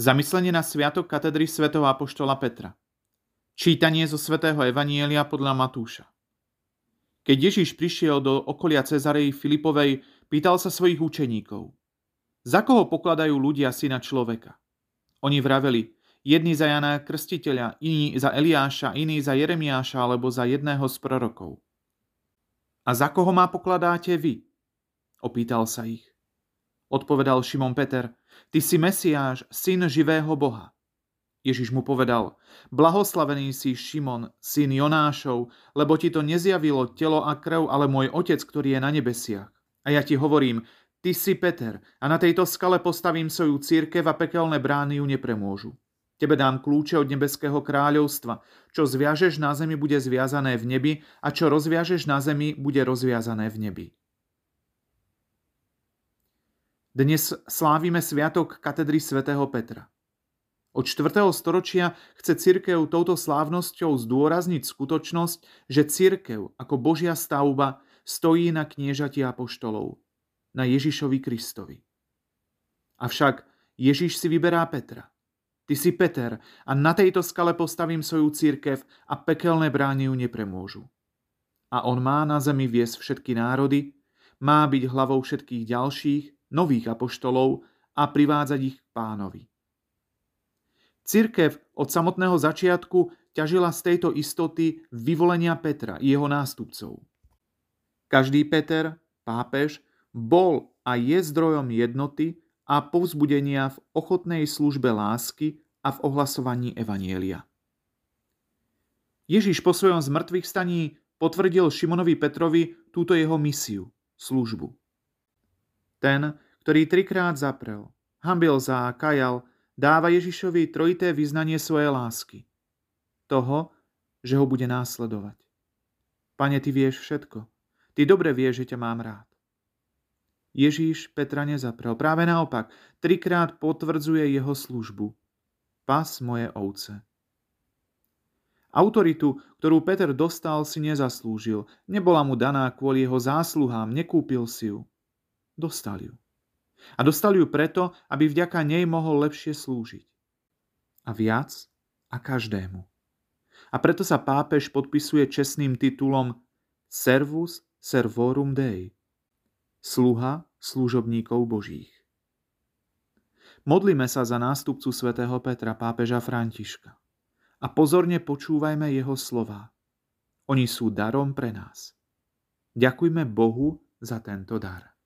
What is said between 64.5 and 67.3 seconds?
skutočnosť, že cirkev ako Božia